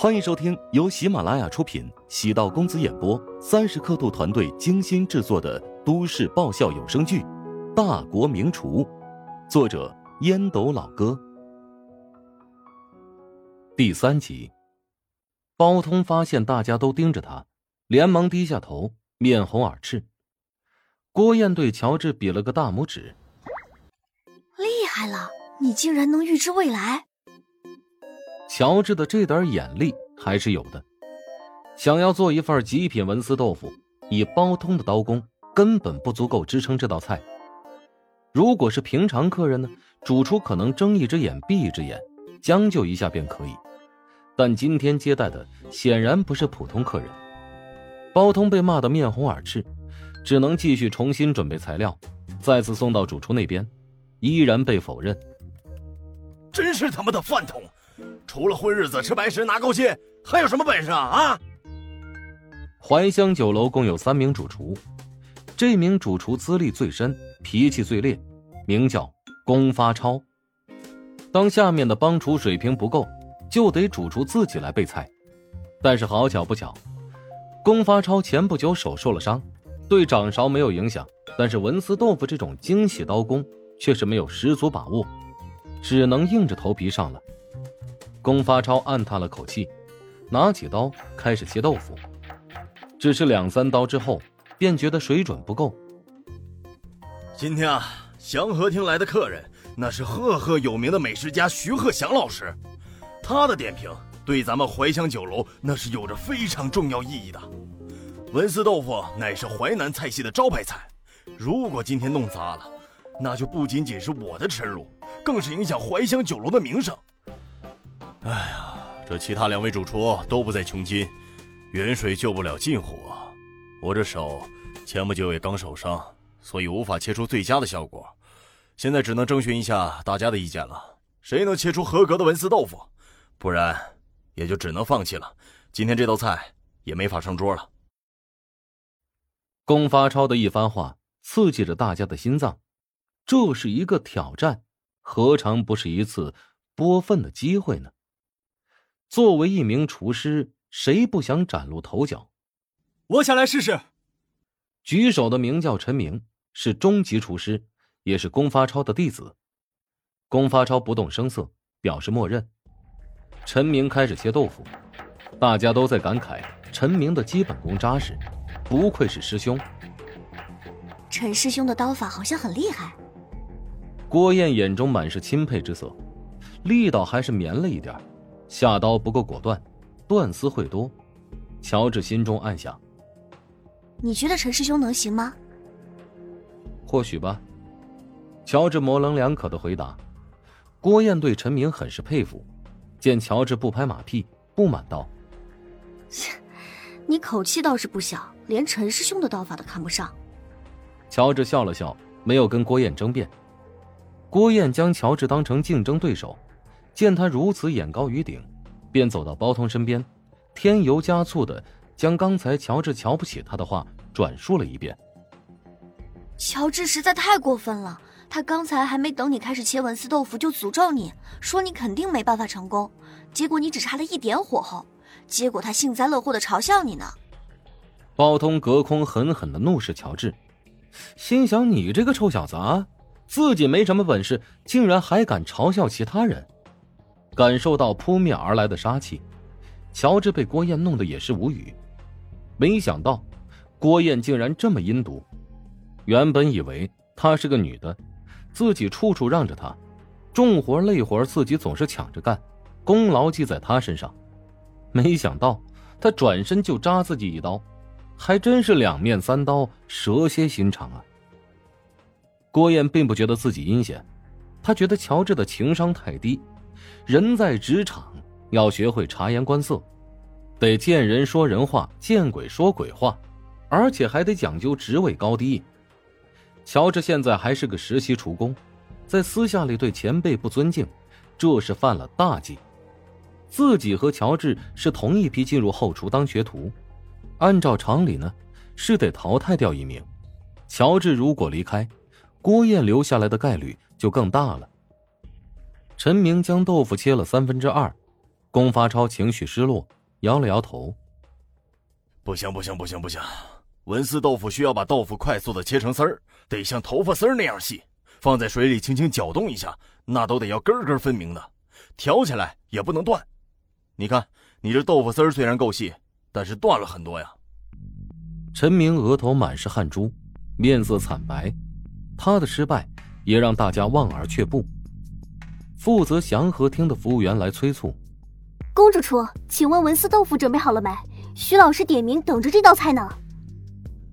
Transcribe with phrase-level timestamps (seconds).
[0.00, 7.18] 欢迎收听由喜马拉雅出品、喜道公子演播、三十刻度团队精心制作的都市爆笑有声剧
[7.74, 8.84] 《大国名厨》，
[9.50, 11.18] 作者烟斗老哥。
[13.76, 14.52] 第三集，
[15.56, 17.46] 包通发现大家都盯着他，
[17.88, 20.06] 连忙低下头，面红耳赤。
[21.10, 23.16] 郭燕对乔治比了个大拇指
[24.58, 25.28] ：“厉害了，
[25.60, 27.06] 你竟然能预知未来！”
[28.48, 30.82] 乔治的这点眼力还是有的。
[31.76, 33.72] 想要做一份极品文思豆腐，
[34.10, 35.22] 以包通的刀工
[35.54, 37.20] 根本不足够支撑这道菜。
[38.32, 39.68] 如果是平常客人呢，
[40.02, 42.00] 主厨可能睁一只眼闭一只眼，
[42.42, 43.54] 将就一下便可以。
[44.36, 47.08] 但今天接待的显然不是普通客人。
[48.14, 49.64] 包通被骂得面红耳赤，
[50.24, 51.96] 只能继续重新准备材料，
[52.40, 53.64] 再次送到主厨那边，
[54.20, 55.16] 依然被否认。
[56.52, 57.62] 真是他妈的饭桶！
[58.26, 59.86] 除了混日子、吃白食、拿高薪，
[60.24, 60.98] 还有什么本事啊？
[60.98, 61.40] 啊！
[62.80, 64.76] 怀香酒楼共有三名主厨，
[65.56, 68.18] 这名主厨资历最深，脾气最烈，
[68.66, 69.10] 名叫
[69.44, 70.20] 龚发超。
[71.32, 73.06] 当下面的帮厨水平不够，
[73.50, 75.08] 就得主厨自己来备菜。
[75.82, 76.72] 但是好巧不巧，
[77.64, 79.42] 龚发超前不久手受了伤，
[79.88, 83.44] 对掌勺没有影响，但是文思豆腐这种精细刀工
[83.78, 85.06] 却是没有十足把握，
[85.82, 87.20] 只能硬着头皮上了。
[88.22, 89.68] 龚发超暗叹了口气，
[90.30, 91.94] 拿起刀开始切豆腐。
[92.98, 94.20] 只是两三刀之后，
[94.58, 95.74] 便觉得水准不够。
[97.36, 97.86] 今天啊，
[98.18, 99.44] 祥和厅来的客人，
[99.76, 102.52] 那是赫赫有名的美食家徐鹤祥老师，
[103.22, 103.90] 他的点评
[104.24, 107.40] 对咱们怀乡酒楼那是有着非常重要意义的。
[108.32, 110.86] 文思豆腐乃是淮南菜系的招牌菜，
[111.38, 112.70] 如果今天弄砸了，
[113.20, 114.86] 那就不仅仅是我的耻辱，
[115.24, 116.94] 更是影响怀乡酒楼的名声。
[118.28, 121.08] 哎呀，这其他两位主厨都不在穷津，
[121.72, 123.16] 远水救不了近火。
[123.80, 124.46] 我这手
[124.84, 125.98] 前不久也刚受伤，
[126.42, 128.06] 所以无法切出最佳的效果。
[128.76, 132.78] 现在只能征询一下大家的意见了，谁能切出合格的文思豆腐？
[133.38, 133.96] 不然
[134.34, 135.34] 也就只能放弃了。
[135.72, 136.52] 今天这道菜
[136.84, 137.70] 也没法上桌了。
[139.64, 142.60] 龚发超的一番话刺激着大家的心脏，
[143.24, 144.64] 这是一个挑战，
[145.00, 146.34] 何尝不是一次
[146.74, 147.90] 播粪的机会呢？
[149.08, 152.28] 作为一名厨师，谁不想崭露头角？
[153.06, 153.80] 我想来试试。
[154.82, 157.64] 举手的名叫陈明，是中级厨师，
[158.02, 159.34] 也是龚发超的弟子。
[160.28, 162.46] 龚发超不动声色，表示默认。
[163.46, 164.62] 陈明开始切豆腐，
[165.40, 168.14] 大家都在感慨陈明的基本功扎实，
[168.62, 169.58] 不愧是师兄。
[171.08, 172.94] 陈师兄的刀法好像很厉害。
[174.06, 175.90] 郭燕眼中满是钦佩之色，
[176.64, 177.94] 力道还是绵了一点。
[178.48, 179.62] 下刀不够果断，
[180.06, 180.90] 断丝会多。
[181.60, 182.78] 乔治心中暗想
[184.00, 185.32] ：“你觉得陈师兄能行吗？”
[186.86, 187.40] 或许吧。
[188.44, 189.96] 乔治模棱两可的回答。
[190.80, 192.42] 郭燕对陈明很是佩服，
[192.98, 195.06] 见乔治不拍马屁，不满道
[197.06, 200.10] ：“你口气倒是不小，连陈师兄的刀法都看不上。”
[201.10, 201.94] 乔治笑了笑，
[202.24, 203.28] 没有跟郭燕争辩。
[204.30, 206.38] 郭燕将乔治当成竞争对手。
[206.98, 208.42] 见他如此眼高于顶，
[208.90, 210.04] 便走到包通身边，
[210.52, 211.62] 添油加醋的
[211.96, 214.98] 将刚才乔治瞧不起他的话转述了一遍。
[216.36, 222.90] 乔治实在太过分了，他刚才还没等你开始切文思豆腐，就诅咒你说你肯定没办法成功，
[223.32, 224.84] 结果你只差了一点火候，
[225.28, 227.04] 结果他幸灾乐祸的嘲笑你呢。
[228.16, 230.34] 包通隔空狠狠的怒视乔治，
[231.14, 232.88] 心想：你这个臭小子啊，
[233.28, 236.44] 自己没什么本事，竟然还敢嘲笑其他人。
[237.38, 239.22] 感受到扑面而来的杀气，
[239.92, 241.72] 乔治被郭燕弄得也是无语。
[242.56, 243.22] 没想到，
[243.78, 245.22] 郭燕竟然这么阴毒。
[246.04, 247.96] 原本以为她是个女的，
[248.50, 249.72] 自己处处让着她，
[250.32, 252.36] 重活累活自己总是抢着干，
[252.82, 254.12] 功劳记在她身上。
[254.90, 255.62] 没想到
[256.00, 257.62] 她转身就扎自己一刀，
[258.16, 261.04] 还真是两面三刀，蛇蝎心肠啊！
[262.50, 264.04] 郭燕并不觉得自己阴险，
[264.60, 266.40] 她觉得乔治的情商太低。
[267.06, 268.12] 人在职场
[268.50, 269.82] 要学会察言观色，
[270.58, 273.18] 得见人说人话，见鬼说鬼话，
[273.68, 275.62] 而且还得讲究职位高低。
[276.64, 278.54] 乔治现在还是个实习厨工，
[279.06, 280.86] 在私下里对前辈不尊敬，
[281.38, 282.58] 这是犯了大忌。
[283.48, 286.70] 自己和乔治是同一批进入后厨当学徒，
[287.38, 288.30] 按照常理呢，
[288.76, 290.02] 是得淘汰掉一名。
[290.66, 291.88] 乔治如果离开，
[292.42, 294.68] 郭燕留下来的概率就更大了。
[295.98, 297.92] 陈明将豆腐切了三分之二，
[298.52, 299.84] 龚发超情绪失落，
[300.20, 300.94] 摇了摇头
[302.22, 303.20] ：“不行，不行，不行，不行！
[303.82, 307.82] 文思豆腐需要把豆腐快速的切成丝儿，得像头发丝儿那样细，
[308.20, 311.42] 放在水里轻轻搅动一下，那都得要根根分明的，
[311.96, 313.20] 挑起来也不能断。
[313.96, 314.24] 你看，
[314.60, 315.92] 你这豆腐丝儿虽然够细，
[316.30, 317.28] 但是断了很多呀。”
[318.54, 320.12] 陈明额头满是汗珠，
[320.56, 321.52] 面色惨白。
[322.16, 322.88] 他的失败
[323.24, 324.64] 也让大家望而却步。
[325.78, 327.94] 负责祥和厅的服务员来催促
[328.74, 330.90] ：“公主厨，请问文思豆腐准备好了没？
[331.36, 333.08] 徐老师点名等着这道菜呢。”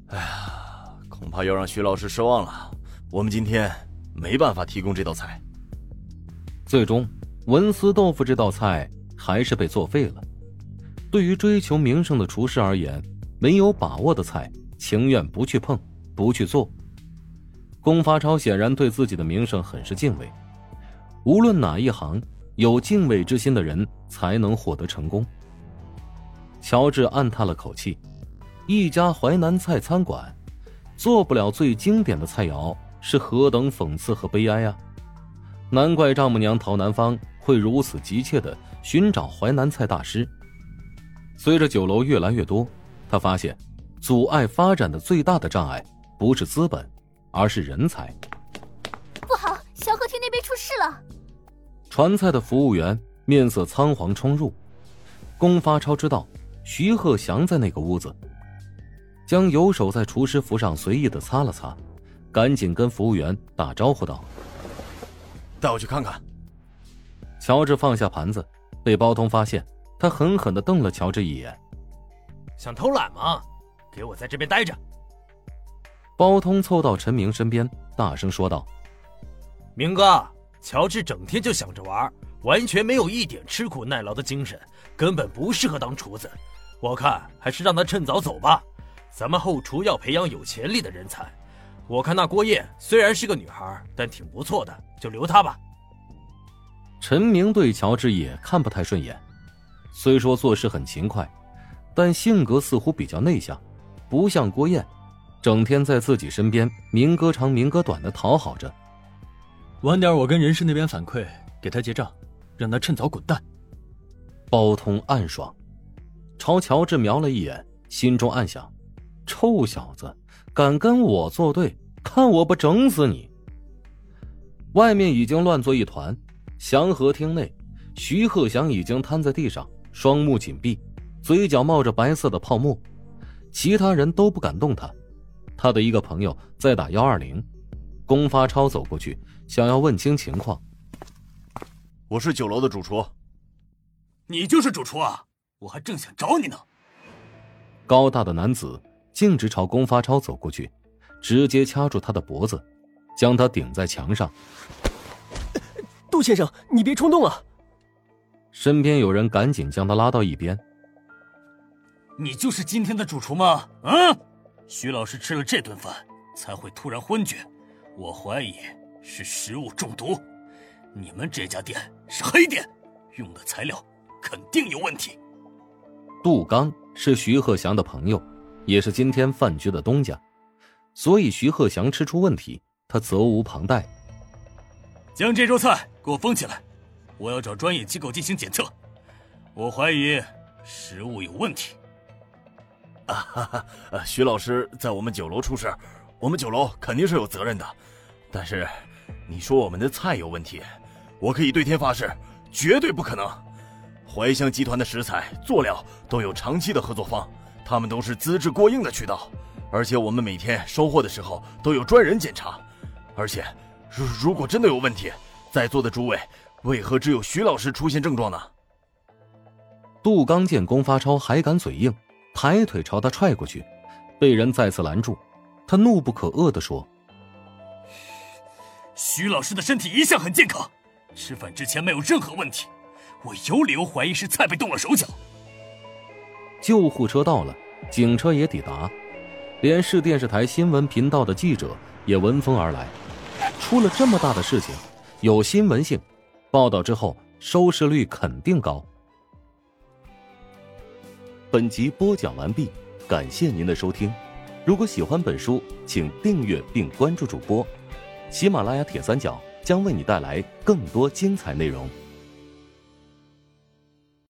[0.07, 2.71] 哎呀，恐怕要让徐老师失望了。
[3.12, 3.71] 我们今天
[4.13, 5.41] 没办法提供这道菜。
[6.67, 7.07] 最终，
[7.47, 10.21] 文思豆腐这道菜还是被作废了。
[11.12, 13.01] 对于追求名声的厨师而言，
[13.39, 15.79] 没有把握的菜，情愿不去碰，
[16.15, 16.69] 不去做。
[17.81, 20.31] 龚发超显然对自己的名声很是敬畏，
[21.25, 22.22] 无论哪一行，
[22.56, 25.25] 有敬畏之心的人才能获得成功。
[26.62, 27.98] 乔治暗叹了口气，
[28.68, 30.31] 一家淮南菜餐馆，
[30.95, 34.77] 做不了最经典的菜肴，是何等讽刺和悲哀啊！
[35.72, 40.27] 难怪丈母娘陶南方会如此急切的寻找淮南菜大师。
[41.38, 42.68] 随着酒楼越来越多。
[43.10, 43.57] 他发现，
[44.00, 45.83] 阻碍发展的最大的障碍
[46.19, 46.88] 不是资本，
[47.31, 48.13] 而是人才。
[51.95, 54.53] 传菜的服务员面色仓皇冲入。
[55.38, 56.27] 龚发超知道
[56.65, 58.13] 徐鹤翔在那个屋子，
[59.25, 61.74] 将右手在厨师服上随意的擦了擦，
[62.33, 64.21] 赶紧跟服务员打招呼道
[65.62, 66.21] ：“带我去看看。”
[67.39, 68.45] 乔治放下盘子，
[68.83, 69.65] 被包通发现，
[69.98, 71.57] 他狠狠的瞪了乔治一眼。
[72.57, 73.41] 想偷懒吗？
[73.89, 74.77] 给我在这边待着！
[76.18, 78.68] 包通凑到陈明身边，大声说道
[79.75, 80.21] ：“明哥，
[80.65, 84.59] 乔治整天就想着玩，完全没有一点吃苦耐劳的精神，
[84.97, 86.27] 根本不适合当厨子。
[86.79, 88.59] 我看还是让他趁早走吧。
[89.12, 91.31] 咱们后厨要培养有潜力的人才。
[91.88, 95.56] 我看那郭燕虽然是个女孩，但挺不错的，就留她吧。”
[97.00, 99.15] 陈明对乔治也看不太顺眼，
[99.94, 101.31] 虽说做事很勤快。
[101.94, 103.56] 但性格似乎比较内向，
[104.09, 104.83] 不像郭燕，
[105.44, 108.73] 整天在自己身边明歌长明歌短的讨好着。
[109.85, 111.23] 晚点我跟人事那边反馈，
[111.61, 112.11] 给他结账，
[112.57, 113.39] 让他趁早滚蛋。
[114.49, 115.55] 包通暗爽，
[116.39, 118.67] 朝乔治瞄了一眼，心中暗想：
[119.27, 120.11] 臭小子，
[120.55, 123.29] 敢跟我作对，看我不整死你！
[124.73, 126.17] 外面已经乱作一团，
[126.57, 127.53] 祥和厅内，
[127.93, 130.79] 徐鹤祥已经瘫在地上，双目紧闭。
[131.21, 132.75] 嘴角冒着白色的泡沫，
[133.51, 134.91] 其他人都不敢动他。
[135.55, 137.39] 他的一个朋友在打幺二零，
[138.05, 139.17] 龚发超走过去，
[139.47, 140.61] 想要问清情况。
[142.07, 143.03] 我是酒楼的主厨。
[144.27, 145.23] 你就是主厨啊？
[145.57, 146.55] 我还正想找你呢。
[147.87, 148.79] 高大的男子
[149.11, 150.69] 径直朝龚发超走过去，
[151.21, 152.63] 直接掐住他的脖子，
[153.17, 154.31] 将他顶在墙上。
[156.11, 157.41] 杜先生，你别冲动啊！
[158.51, 160.57] 身边有人赶紧将他拉到一边。
[162.19, 163.67] 你就是今天的主厨吗？
[163.83, 164.17] 嗯，
[164.67, 165.93] 徐老师吃了这顿饭
[166.37, 167.45] 才会突然昏厥，
[167.97, 168.56] 我怀疑
[169.01, 170.19] 是食物中毒。
[170.94, 172.68] 你们这家店是黑店，
[173.18, 173.83] 用的材料
[174.21, 175.17] 肯定有问题。
[176.24, 178.22] 杜刚是徐鹤祥的朋友，
[178.65, 180.19] 也是今天饭局的东家，
[180.93, 183.88] 所以徐鹤祥吃出问题，他责无旁贷。
[185.13, 186.62] 将这桌菜给我封起来，
[187.17, 188.65] 我要找专业机构进行检测。
[189.53, 190.22] 我怀疑
[190.65, 191.75] 食物有问题。
[193.05, 194.03] 啊哈哈！
[194.03, 195.74] 徐老师在我们酒楼出事，
[196.19, 197.65] 我们酒楼肯定是有责任的。
[198.36, 198.68] 但是，
[199.30, 200.62] 你说我们的菜有问题，
[201.22, 202.12] 我可以对天发誓，
[202.51, 203.25] 绝对不可能。
[204.06, 207.25] 怀香集团的食材、佐料都有长期的合作方，
[207.65, 209.30] 他们都是资质过硬的渠道，
[209.72, 212.60] 而且我们每天收货的时候都有专人检查。
[213.15, 213.46] 而且，
[213.89, 215.10] 如如果真的有问题，
[215.50, 216.20] 在座的诸位
[216.63, 218.38] 为何只有徐老师出现症状呢？
[220.04, 221.96] 杜刚见龚发超还敢嘴硬。
[222.34, 223.63] 抬腿朝他踹过去，
[224.20, 225.18] 被人再次拦住。
[225.65, 226.86] 他怒不可遏地说
[228.95, 230.71] ：“徐老师的身体一向很健康，
[231.13, 232.65] 吃饭之前没有任何问题，
[233.23, 235.05] 我有理由怀疑是菜被动了手脚。”
[236.61, 237.53] 救护车到了，
[237.91, 238.89] 警车也抵达，
[239.61, 241.75] 连市电视台新闻频道的记者
[242.05, 242.87] 也闻风而来。
[243.59, 244.73] 出了这么大的事情，
[245.19, 245.99] 有新闻性，
[246.49, 248.83] 报道之后收视率肯定高。
[251.51, 252.69] 本集播讲完毕，
[253.09, 254.11] 感谢您的收听。
[254.63, 257.65] 如果喜欢本书，请订阅并关注主播。
[258.29, 261.89] 喜马拉雅铁三角将为你带来更多精彩内容。